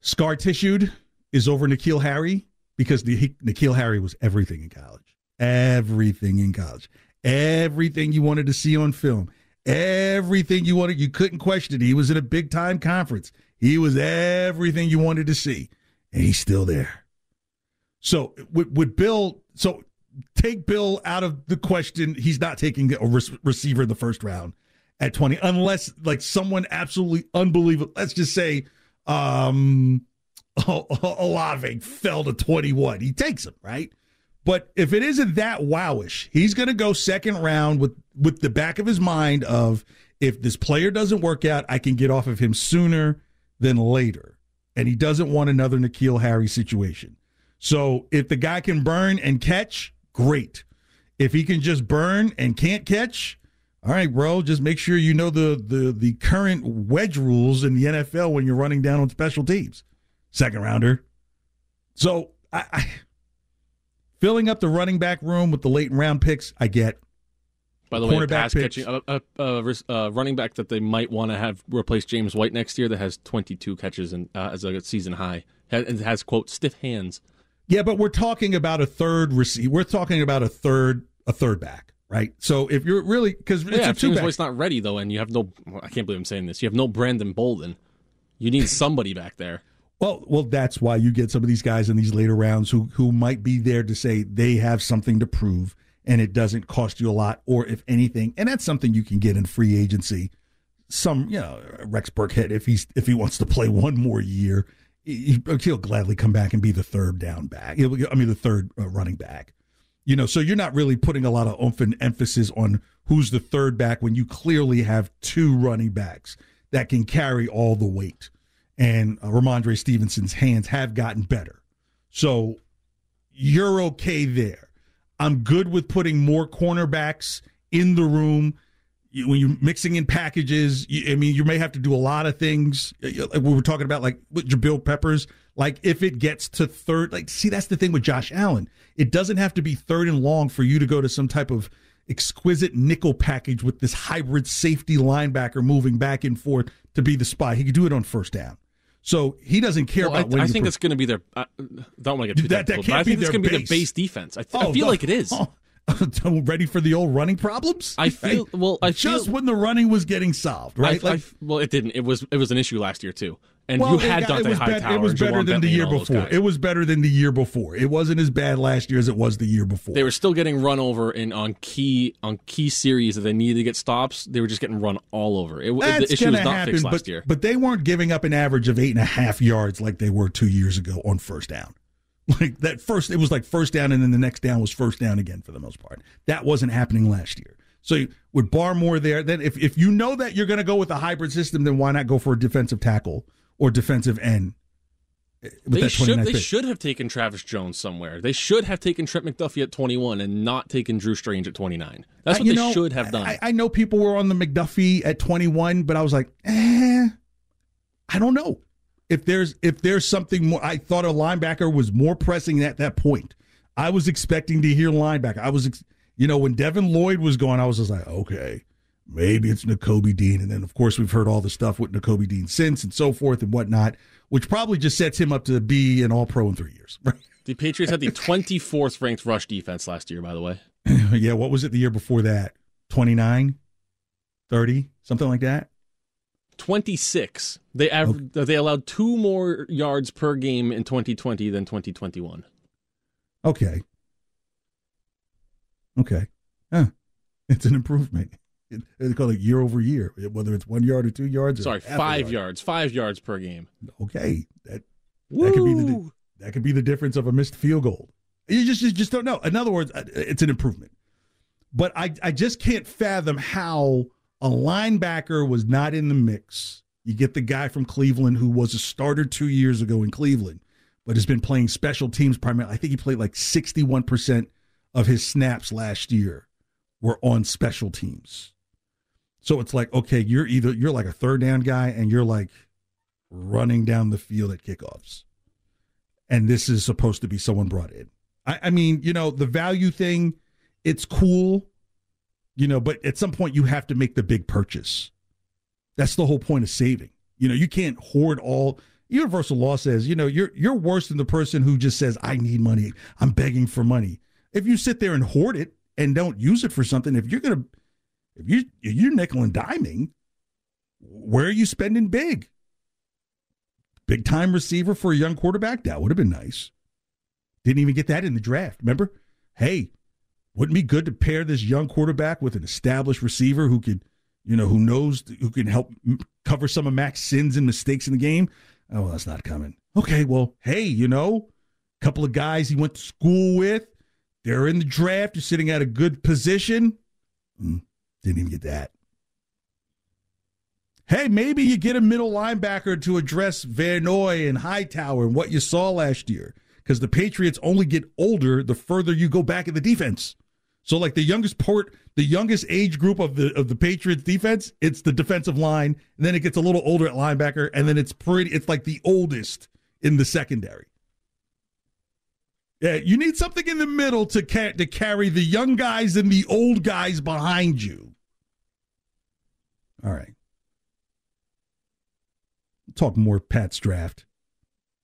[0.00, 0.92] scar tissued
[1.32, 6.90] is over N'Keal Harry because the, N'Keal Harry was everything in college, everything in college,
[7.22, 9.30] everything you wanted to see on film
[9.68, 10.98] everything you wanted.
[10.98, 11.84] You couldn't question it.
[11.84, 13.30] He was in a big time conference.
[13.58, 15.68] He was everything you wanted to see,
[16.12, 17.04] and he's still there.
[18.00, 19.82] So with, with Bill, so
[20.34, 22.14] take Bill out of the question.
[22.14, 24.54] He's not taking a re- receiver in the first round
[25.00, 27.92] at 20, unless like someone absolutely unbelievable.
[27.94, 28.66] Let's just say
[29.06, 30.06] um
[30.66, 33.00] Olave fell to 21.
[33.00, 33.92] He takes him, right?
[34.48, 38.48] But if it isn't that wowish, he's going to go second round with with the
[38.48, 39.84] back of his mind of
[40.20, 43.20] if this player doesn't work out, I can get off of him sooner
[43.60, 44.38] than later.
[44.74, 47.16] And he doesn't want another N'Keal Harry situation.
[47.58, 50.64] So if the guy can burn and catch, great.
[51.18, 53.38] If he can just burn and can't catch,
[53.82, 57.74] all right, bro, just make sure you know the the the current wedge rules in
[57.74, 59.84] the NFL when you're running down on special teams.
[60.30, 61.04] Second rounder.
[61.96, 62.86] So I, I
[64.18, 66.98] filling up the running back room with the late round picks, I get.
[67.90, 71.30] By the way, pass catching a, a, a, a, running back that they might want
[71.30, 74.80] to have replace James White next year that has 22 catches and uh, as a
[74.82, 77.20] season high and has quote stiff hands.
[77.66, 79.70] Yeah, but we're talking about a third receiver.
[79.70, 82.32] We're talking about a third a third back, right?
[82.38, 85.30] So if you're really because yeah, if James White's not ready though, and you have
[85.30, 85.52] no,
[85.82, 86.62] I can't believe I'm saying this.
[86.62, 87.76] You have no Brandon Bolden.
[88.38, 89.62] You need somebody back there.
[90.00, 92.88] Well, well, that's why you get some of these guys in these later rounds who
[92.94, 95.74] who might be there to say they have something to prove
[96.08, 99.18] and it doesn't cost you a lot, or if anything, and that's something you can
[99.18, 100.30] get in free agency.
[100.88, 104.66] Some, you know, Rex Burkhead, if he's if he wants to play one more year,
[105.04, 107.78] he, will gladly come back and be the third down back.
[107.78, 109.52] I mean, the third uh, running back.
[110.06, 113.76] You know, so you're not really putting a lot of emphasis on who's the third
[113.76, 116.38] back when you clearly have two running backs
[116.70, 118.30] that can carry all the weight.
[118.78, 121.60] And uh, Rhamondre Stevenson's hands have gotten better.
[122.10, 122.56] So
[123.32, 124.68] you're okay there.
[125.20, 128.54] I'm good with putting more cornerbacks in the room.
[129.12, 132.38] When you're mixing in packages, I mean, you may have to do a lot of
[132.38, 132.92] things.
[133.02, 135.26] Like We were talking about like with Jabril Peppers.
[135.56, 138.68] Like if it gets to third, like see, that's the thing with Josh Allen.
[138.96, 141.50] It doesn't have to be third and long for you to go to some type
[141.50, 141.68] of
[142.08, 147.24] exquisite nickel package with this hybrid safety linebacker moving back and forth to be the
[147.24, 147.54] spy.
[147.54, 148.56] He could do it on first down.
[149.08, 150.38] So he doesn't care well, about.
[150.38, 151.22] I, I think it's going to be their.
[151.34, 151.46] Uh,
[152.02, 153.66] don't want to get too that, that but I think it's going to be their
[153.66, 154.36] base defense.
[154.36, 154.90] I, th- oh, I feel no.
[154.90, 155.32] like it is.
[155.90, 157.94] Oh, ready for the old running problems?
[157.96, 158.78] I feel well.
[158.82, 161.02] I just feel, when the running was getting solved, right?
[161.02, 161.92] I, like, well, it didn't.
[161.92, 163.38] It was it was an issue last year too.
[163.70, 164.94] And well, you had got, Dont'a Hightower.
[164.94, 166.26] It was better than the year before.
[166.30, 167.76] It was better than the year before.
[167.76, 169.94] It wasn't as bad last year as it was the year before.
[169.94, 173.56] They were still getting run over in on key on key series that they needed
[173.56, 174.24] to get stops.
[174.24, 175.60] They were just getting run all over.
[175.60, 177.22] It, That's the issue was not happen, fixed but, year.
[177.26, 180.10] But they weren't giving up an average of eight and a half yards like they
[180.10, 181.74] were two years ago on first down.
[182.40, 184.98] Like that first, it was like first down, and then the next down was first
[184.98, 186.02] down again for the most part.
[186.26, 187.56] That wasn't happening last year.
[187.80, 188.04] So
[188.34, 190.96] with Barmore there, then if, if you know that you're going to go with a
[190.96, 193.24] hybrid system, then why not go for a defensive tackle
[193.58, 194.54] or defensive end?
[195.40, 196.42] They should they pick?
[196.42, 198.20] should have taken Travis Jones somewhere.
[198.20, 202.04] They should have taken Trent McDuffie at 21 and not taken Drew Strange at 29.
[202.24, 203.24] That's what they know, should have done.
[203.24, 207.06] I, I, know people were on the McDuffie at 21, but I was like, eh,
[208.08, 208.58] I don't know
[209.08, 210.64] if there's if there's something more.
[210.64, 213.36] I thought a linebacker was more pressing at that point.
[213.76, 215.38] I was expecting to hear linebacker.
[215.38, 215.84] I was,
[216.16, 218.64] you know, when Devin Lloyd was gone, I was just like, okay,
[219.08, 222.28] maybe it's Nakobe Dean, and then of course we've heard all the stuff with Nakobe
[222.28, 223.96] Dean since and so forth and whatnot
[224.28, 226.98] which probably just sets him up to be an all pro in three years.
[227.44, 230.60] the Patriots had the 24th ranked rush defense last year, by the way.
[231.12, 232.54] yeah, what was it the year before that?
[232.90, 233.56] 29,
[234.50, 235.68] 30, something like that?
[236.56, 237.58] 26.
[237.74, 238.44] They aver- okay.
[238.44, 242.44] they allowed two more yards per game in 2020 than 2021.
[243.44, 243.82] Okay.
[245.98, 246.26] Okay.
[246.72, 246.86] Huh.
[247.48, 248.34] It's an improvement.
[248.70, 251.62] They call it year over year, whether it's one yard or two yards.
[251.62, 252.32] Sorry, five yard.
[252.32, 253.68] yards, five yards per game.
[254.00, 254.82] Okay, that
[255.30, 255.46] Woo!
[255.46, 258.10] that could be the that could be the difference of a missed field goal.
[258.46, 259.38] You just you just don't know.
[259.38, 260.92] In other words, uh, it's an improvement.
[261.72, 264.06] But I I just can't fathom how
[264.40, 266.82] a linebacker was not in the mix.
[267.04, 270.60] You get the guy from Cleveland who was a starter two years ago in Cleveland,
[271.06, 272.74] but has been playing special teams primarily.
[272.74, 274.50] I think he played like sixty one percent
[274.94, 276.48] of his snaps last year
[277.00, 278.52] were on special teams.
[279.48, 282.50] So it's like, okay, you're either you're like a third down guy and you're like
[283.30, 285.24] running down the field at kickoffs.
[286.28, 288.10] And this is supposed to be someone brought in.
[288.44, 290.34] I, I mean, you know, the value thing,
[290.84, 291.66] it's cool,
[292.56, 295.12] you know, but at some point you have to make the big purchase.
[295.96, 297.08] That's the whole point of saving.
[297.38, 301.16] You know, you can't hoard all universal law says, you know, you're you're worse than
[301.16, 302.92] the person who just says, I need money.
[303.18, 304.20] I'm begging for money.
[304.52, 307.40] If you sit there and hoard it and don't use it for something, if you're
[307.40, 307.64] gonna
[308.38, 310.10] if you you're nickel and diming,
[311.00, 312.48] where are you spending big?
[314.06, 315.84] Big time receiver for a young quarterback?
[315.84, 316.70] That would have been nice.
[317.64, 318.80] Didn't even get that in the draft.
[318.80, 319.12] Remember?
[319.56, 319.90] Hey,
[320.54, 324.02] wouldn't be good to pair this young quarterback with an established receiver who could,
[324.44, 325.92] you know, who knows, who can help
[326.44, 328.48] cover some of Mac's sins and mistakes in the game?
[328.92, 329.76] Oh, well, that's not coming.
[329.96, 331.48] Okay, well, hey, you know,
[332.00, 333.86] a couple of guys he went to school with,
[334.44, 335.36] they're in the draft.
[335.36, 336.96] You're sitting at a good position.
[337.62, 337.82] Mm,
[338.22, 338.90] didn't even get that.
[341.06, 345.50] Hey, maybe you get a middle linebacker to address Van Noy and Hightower and what
[345.50, 346.54] you saw last year.
[346.76, 350.36] Because the Patriots only get older the further you go back in the defense.
[350.82, 354.72] So like the youngest port, the youngest age group of the of the Patriots defense,
[354.80, 357.98] it's the defensive line, and then it gets a little older at linebacker, and then
[357.98, 358.50] it's pretty.
[358.50, 359.68] It's like the oldest
[360.00, 360.86] in the secondary.
[362.80, 366.30] Yeah, you need something in the middle to ca- to carry the young guys and
[366.30, 368.14] the old guys behind you.
[370.04, 370.34] All right.
[372.94, 374.26] Talk more Pat's draft.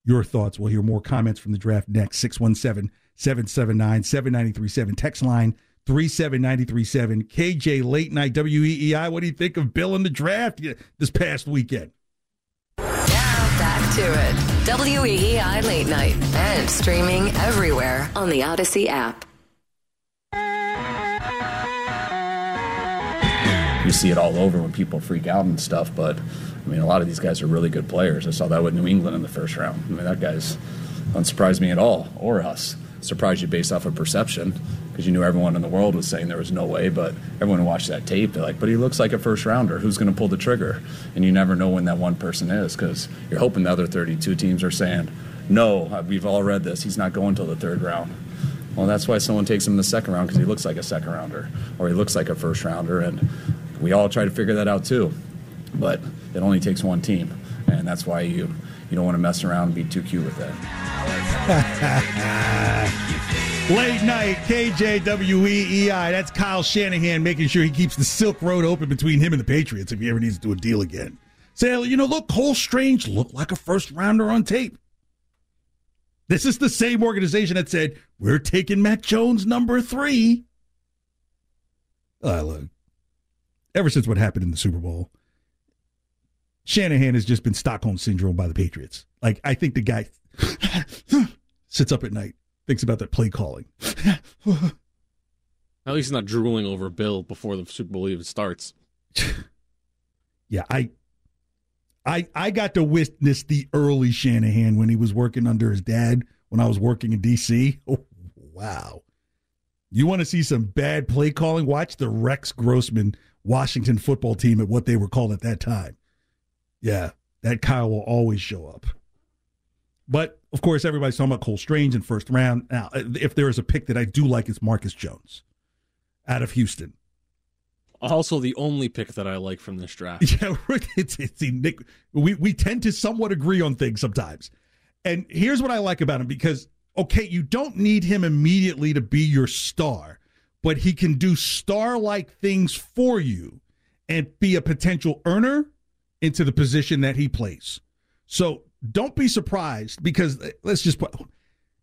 [0.05, 0.59] Your thoughts.
[0.59, 2.19] We'll hear more comments from the draft next.
[2.19, 4.95] 617 779 7937.
[4.95, 5.57] Text line
[5.87, 7.25] 37937.
[7.25, 9.11] KJ Late Night WEEI.
[9.11, 10.61] What do you think of Bill in the draft
[10.99, 11.91] this past weekend?
[13.59, 14.35] Back to it.
[14.67, 19.25] WEEI Late Night and streaming everywhere on the Audacy app.
[23.85, 26.87] You see it all over when people freak out and stuff, but I mean, a
[26.87, 28.27] lot of these guys are really good players.
[28.27, 29.83] I saw that with New England in the first round.
[29.87, 30.57] I mean, that guy's
[31.15, 32.77] doesn't me at all, or us.
[33.05, 34.59] Surprised you based off of perception
[34.91, 37.59] because you knew everyone in the world was saying there was no way, but everyone
[37.59, 39.79] who watched that tape, they're like, but he looks like a first rounder.
[39.79, 40.83] Who's going to pull the trigger?
[41.15, 44.35] And you never know when that one person is because you're hoping the other 32
[44.37, 45.11] teams are saying,
[45.51, 46.83] no, uh, we've all read this.
[46.83, 48.15] He's not going till the third round.
[48.75, 50.83] Well, that's why someone takes him in the second round because he looks like a
[50.83, 53.01] second rounder or he looks like a first rounder.
[53.01, 53.29] And
[53.81, 55.13] we all try to figure that out too.
[55.75, 56.01] But
[56.35, 57.39] it only takes one team.
[57.67, 58.55] And that's why you,
[58.91, 61.34] you don't want to mess around and be too cute with that.
[61.45, 61.53] Late
[64.03, 65.89] night, KJWEEI.
[65.89, 69.45] That's Kyle Shanahan making sure he keeps the Silk Road open between him and the
[69.45, 71.19] Patriots if he ever needs to do a deal again.
[71.53, 74.79] Say, you know, look, Cole Strange looked like a first rounder on tape.
[76.29, 80.45] This is the same organization that said, we're taking Mac Jones number three.
[82.23, 82.63] Uh, look,
[83.75, 85.11] ever since what happened in the Super Bowl,
[86.65, 89.05] Shanahan has just been Stockholm syndrome by the Patriots.
[89.21, 90.07] Like, I think the guy
[91.75, 92.35] sits up at night,
[92.67, 93.67] thinks about that play calling.
[95.87, 98.73] At least he's not drooling over Bill before the Super Bowl even starts.
[100.49, 100.91] yeah, I
[102.07, 106.23] I I got to witness the early Shanahan when he was working under his dad
[106.49, 107.81] when I was working in DC.
[107.89, 108.07] Oh,
[108.57, 109.03] wow.
[109.91, 111.67] You want to see some bad play calling?
[111.67, 115.97] Watch the Rex Grossman Washington football team at what they were called at that time.
[116.81, 117.11] Yeah,
[117.43, 118.87] that Kyle will always show up.
[120.07, 122.69] But of course, everybody's talking about Cole Strange in first round.
[122.71, 125.43] Now, if there is a pick that I do like, it's Marcus Jones
[126.29, 126.95] out of Houston.
[128.01, 130.23] Also, the only pick that I like from this draft.
[130.41, 130.55] Yeah,
[130.97, 131.81] it's, it's Nick.
[132.13, 134.51] We we tend to somewhat agree on things sometimes.
[135.05, 139.01] And here's what I like about him because okay, you don't need him immediately to
[139.01, 140.21] be your star,
[140.63, 143.61] but he can do star-like things for you
[144.09, 145.67] and be a potential earner
[146.23, 147.81] into the position that he plays.
[148.27, 151.15] So don't be surprised because uh, let's just put.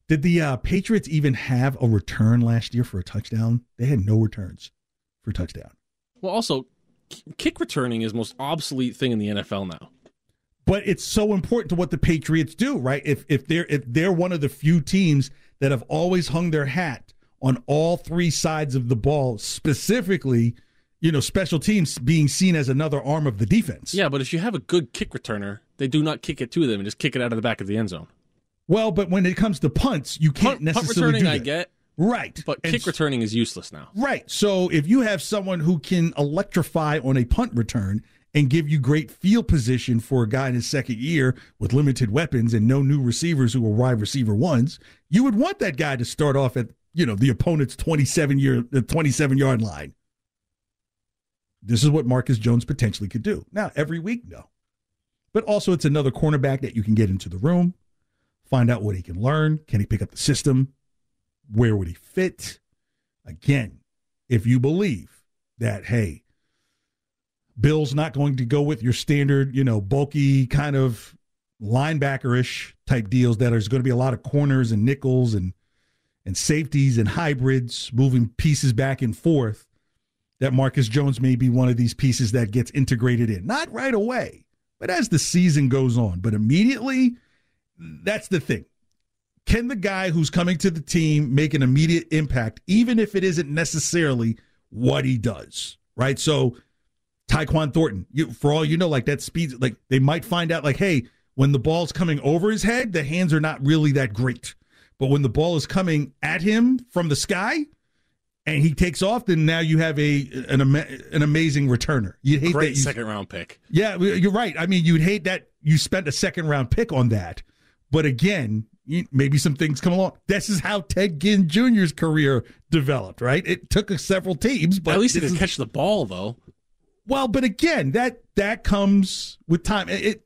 [0.07, 3.61] Did the uh, Patriots even have a return last year for a touchdown?
[3.77, 4.71] They had no returns
[5.23, 5.71] for touchdown.
[6.21, 6.67] Well, also,
[7.37, 9.89] kick returning is most obsolete thing in the NFL now.
[10.65, 13.01] But it's so important to what the Patriots do, right?
[13.05, 16.65] If if they're if they're one of the few teams that have always hung their
[16.65, 20.55] hat on all three sides of the ball, specifically,
[20.99, 23.93] you know, special teams being seen as another arm of the defense.
[23.93, 26.67] Yeah, but if you have a good kick returner, they do not kick it to
[26.67, 28.05] them and just kick it out of the back of the end zone.
[28.67, 31.23] Well, but when it comes to punts, you can't punt, necessarily punt returning.
[31.23, 33.89] do I get right, but kick returning is useless now.
[33.95, 34.29] Right.
[34.29, 38.03] So if you have someone who can electrify on a punt return
[38.35, 42.11] and give you great field position for a guy in his second year with limited
[42.11, 44.79] weapons and no new receivers who are wide receiver ones,
[45.09, 48.37] you would want that guy to start off at you know the opponent's twenty seven
[48.37, 49.95] year the twenty seven yard line.
[51.63, 53.47] This is what Marcus Jones potentially could do.
[53.51, 54.50] Now every week, no,
[55.33, 57.73] but also it's another cornerback that you can get into the room,
[58.45, 59.59] find out what he can learn.
[59.67, 60.73] Can he pick up the system?
[61.51, 62.59] Where would he fit?
[63.25, 63.79] Again,
[64.29, 65.23] if you believe
[65.57, 66.23] that, hey,
[67.59, 71.15] Bill's not going to go with your standard, you know, bulky kind of
[71.61, 75.53] linebackerish type deals that there's going to be a lot of corners and nickels and
[76.25, 79.67] and safeties and hybrids moving pieces back and forth
[80.39, 83.45] that Marcus Jones may be one of these pieces that gets integrated in.
[83.45, 84.45] Not right away,
[84.81, 87.15] but as the season goes on, but immediately
[87.77, 88.65] that's the thing.
[89.45, 93.23] Can the guy who's coming to the team make an immediate impact, even if it
[93.23, 94.37] isn't necessarily
[94.69, 95.77] what he does?
[95.95, 96.17] Right.
[96.17, 96.57] So,
[97.29, 100.63] Tyquan Thornton, you, for all you know, like that speed, like they might find out,
[100.63, 101.03] like, hey,
[101.35, 104.55] when the ball's coming over his head, the hands are not really that great.
[104.97, 107.65] But when the ball is coming at him from the sky
[108.45, 112.13] and he takes off, then now you have a an, an amazing returner.
[112.21, 113.59] You hate Great that you, second round pick.
[113.69, 114.55] yeah, you're right.
[114.57, 117.43] I mean, you'd hate that you spent a second round pick on that.
[117.91, 118.65] But again,
[119.11, 120.13] maybe some things come along.
[120.27, 123.45] This is how Ted Ginn Jr.'s career developed, right?
[123.45, 126.37] It took several teams, but At least he didn't catch the ball, though.
[127.05, 129.89] well, but again, that that comes with time.
[129.89, 130.25] It, it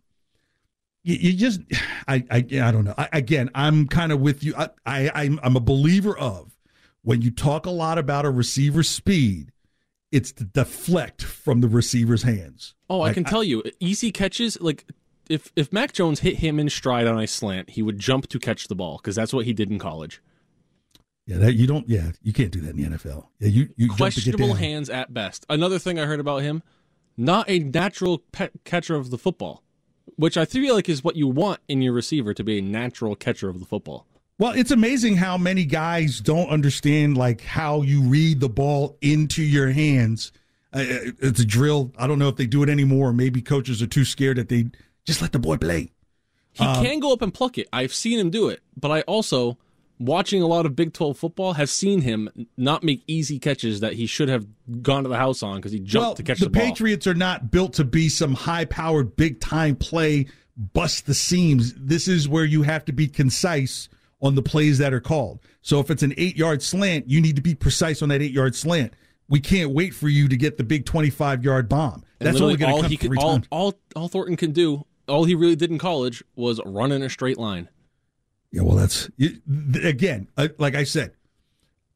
[1.04, 1.62] you, you just,
[2.08, 2.94] I, I, I don't know.
[2.98, 4.56] I, again, I'm kind of with you.
[4.56, 6.55] I, I, I'm, I'm a believer of
[7.06, 9.52] when you talk a lot about a receiver's speed,
[10.12, 12.74] it's to deflect from the receiver's hands.
[12.90, 14.60] Oh, I can tell you, easy catches.
[14.60, 14.86] Like
[15.30, 18.40] if if Mac Jones hit him in stride on a slant, he would jump to
[18.40, 20.22] catch the ball because that's what he did in college.
[21.28, 21.88] Yeah, that you don't.
[21.88, 23.28] Yeah, you can't do that in the NFL.
[23.40, 25.46] Yeah, you you jump to get Questionable hands at best.
[25.48, 26.64] Another thing I heard about him,
[27.18, 29.64] not a natural pe- catcher of the football,
[30.16, 33.16] which I feel like is what you want in your receiver to be a natural
[33.16, 34.08] catcher of the football.
[34.38, 39.42] Well, it's amazing how many guys don't understand like how you read the ball into
[39.42, 40.34] your hands.
[40.74, 40.84] Uh,
[41.20, 41.94] it's a drill.
[41.98, 43.14] I don't know if they do it anymore.
[43.14, 44.66] Maybe coaches are too scared that they
[45.06, 45.92] just let the boy play.
[46.52, 47.70] He Um, can go up and pluck it.
[47.72, 49.58] I've seen him do it, but I also,
[50.00, 53.94] watching a lot of Big 12 football, have seen him not make easy catches that
[53.94, 54.46] he should have
[54.82, 56.62] gone to the house on because he jumped well, to catch the, the, ball.
[56.62, 60.28] The Patriots are not built to be some high-powered, big-time play,
[60.58, 61.74] bust the seams.
[61.76, 63.88] This is where you have to be concise
[64.22, 65.40] on the plays that are called.
[65.62, 68.94] So if it's an eight-yard slant, you need to be precise on that eight-yard slant.
[69.28, 72.04] We can't wait for you to get the big twenty-five-yard bomb.
[72.20, 73.48] And That's only going to all come he could, all, times.
[73.52, 77.10] all all Thornton can do, all he really did in college was run in a
[77.10, 77.68] straight line.
[78.52, 79.10] Yeah, well, that's
[79.84, 81.12] again, uh, like I said,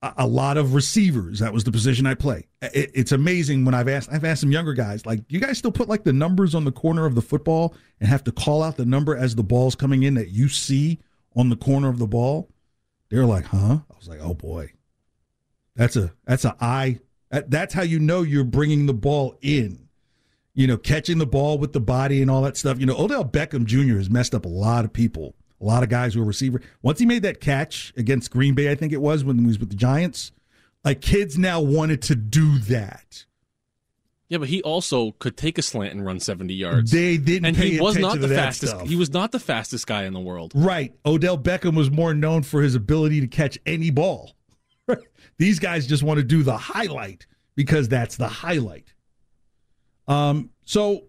[0.01, 1.39] a, a lot of receivers.
[1.39, 2.47] That was the position I play.
[2.61, 4.09] It's amazing when I've asked.
[4.11, 6.65] I've asked some younger guys, like, do you guys still put like the numbers on
[6.65, 9.75] the corner of the football and have to call out the number as the ball's
[9.75, 10.99] coming in that you see
[11.35, 12.49] on the corner of the ball?
[13.09, 13.79] They're like, huh?
[13.89, 14.73] I was like, oh boy,
[15.75, 16.99] that's a that's a eye.
[17.31, 19.87] That, that's how you know you're bringing the ball in.
[20.53, 22.79] You know, catching the ball with the body and all that stuff.
[22.79, 23.97] You know, Odell Beckham Jr.
[23.97, 26.61] has messed up a lot of people, a lot of guys who are receiver.
[26.81, 29.59] Once he made that catch against Green Bay, I think it was when he was
[29.59, 30.31] with the Giants,
[30.83, 33.25] like kids now wanted to do that.
[34.29, 36.91] Yeah, but he also could take a slant and run 70 yards.
[36.91, 38.73] They didn't and he was not the fastest.
[38.73, 38.87] stuff.
[38.87, 40.51] He was not the fastest guy in the world.
[40.55, 40.93] Right.
[41.03, 44.35] Odell Beckham was more known for his ability to catch any ball.
[45.37, 47.25] These guys just want to do the highlight
[47.55, 48.93] because that's the highlight.
[50.07, 51.05] Um, so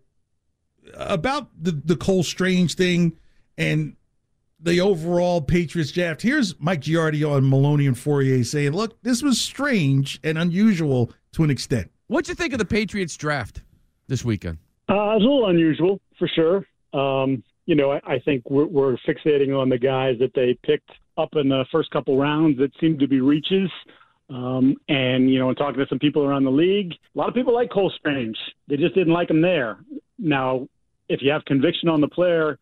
[0.94, 3.18] about the the Cole Strange thing
[3.58, 3.96] and
[4.58, 6.22] the overall Patriots draft.
[6.22, 11.44] Here's Mike Giardi on Merloni and Fauria saying, "Look, this was strange and unusual to
[11.44, 13.62] an extent." What'd you think of the Patriots draft
[14.08, 14.58] this weekend?
[14.88, 16.66] Uh, was a little unusual for sure.
[16.92, 20.90] Um, you know, I, I think we're, we're fixating on the guys that they picked
[21.16, 23.70] up in the first couple rounds that seemed to be reaches.
[24.28, 27.34] Um, and you know, in talking to some people around the league, a lot of
[27.36, 28.36] people like Cole Strange.
[28.66, 29.78] They just didn't like him there.
[30.18, 30.66] Now,
[31.08, 32.58] if you have conviction on the player,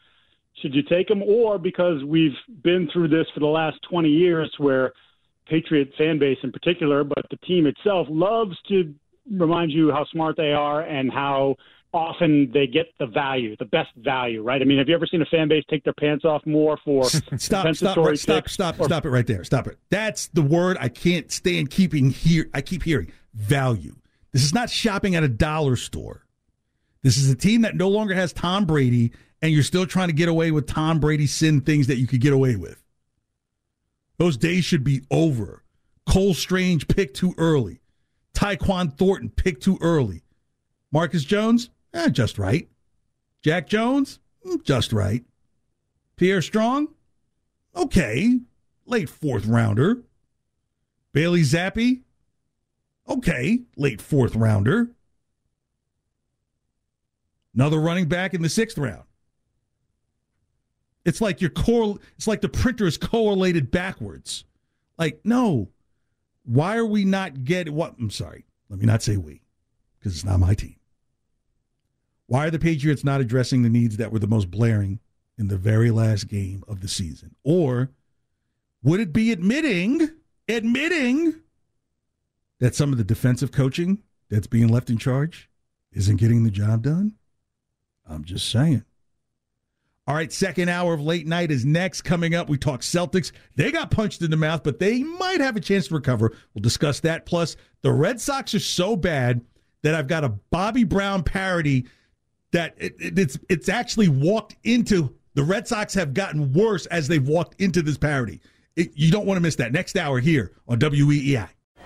[0.61, 1.23] should you take him?
[1.23, 4.93] Or because we've been through this for the last 20 years, where
[5.47, 8.95] Patriot fan base in particular, but the team itself loves to
[9.31, 11.57] remind you how smart they are and how
[11.93, 14.61] often they get the value, the best value, right?
[14.61, 17.05] I mean, have you ever seen a fan base take their pants off more for
[17.09, 19.45] Stop, stop, right, stop, stop, or- stop it right there.
[19.45, 19.79] Stop it.
[19.91, 22.49] That's the word I can't stand keeping here.
[22.53, 23.97] I keep hearing value.
[24.33, 26.27] This is not shopping at a dollar store.
[27.03, 30.15] This is a team that no longer has Tom Brady, and you're still trying to
[30.15, 32.83] get away with Tom Brady sin things that you could get away with.
[34.19, 35.63] Those days should be over.
[36.07, 37.81] Cole Strange picked too early.
[38.39, 40.23] Tyquan Thornton picked too early.
[40.93, 42.69] Marcus Jones, eh, just right.
[43.43, 45.25] Jack Jones, mm, just right.
[46.15, 46.87] Pierre Strong,
[47.75, 48.39] okay,
[48.87, 50.05] late fourth rounder.
[51.13, 52.03] Bailey Zappe,
[53.09, 54.93] okay, late fourth rounder.
[57.57, 59.03] Another running back in the sixth round.
[61.05, 61.99] It's like your core.
[62.17, 64.45] It's like the printer is correlated backwards.
[64.97, 65.71] Like, no,
[66.49, 67.95] why are we not getting what?
[67.99, 68.47] I'm sorry.
[68.71, 69.43] Let me not say we,
[69.99, 70.77] because it's not my team.
[72.27, 74.99] Why are the Patriots not addressing the needs that were the most blaring
[75.37, 77.35] in the very last game of the season?
[77.45, 77.91] Or
[78.83, 80.09] would it be admitting,
[80.49, 81.35] admitting
[82.61, 85.51] that some of the defensive coaching that's being left in charge
[85.93, 87.15] isn't getting the job done?
[88.07, 88.85] I'm just saying.
[90.09, 92.01] All right, second hour of late night is next.
[92.01, 93.31] Coming up, we talk Celtics.
[93.57, 96.33] They got punched in the mouth, but they might have a chance to recover.
[96.55, 97.27] We'll discuss that.
[97.27, 99.43] Plus, the Red Sox are so bad
[99.83, 101.87] that I've got a Bobby Brown parody
[102.53, 107.07] that it, it- it's it's actually walked into the Red Sox have gotten worse as
[107.07, 108.41] they've walked into this parody.
[108.77, 111.51] It- you don't want to miss that next hour here on WEEI.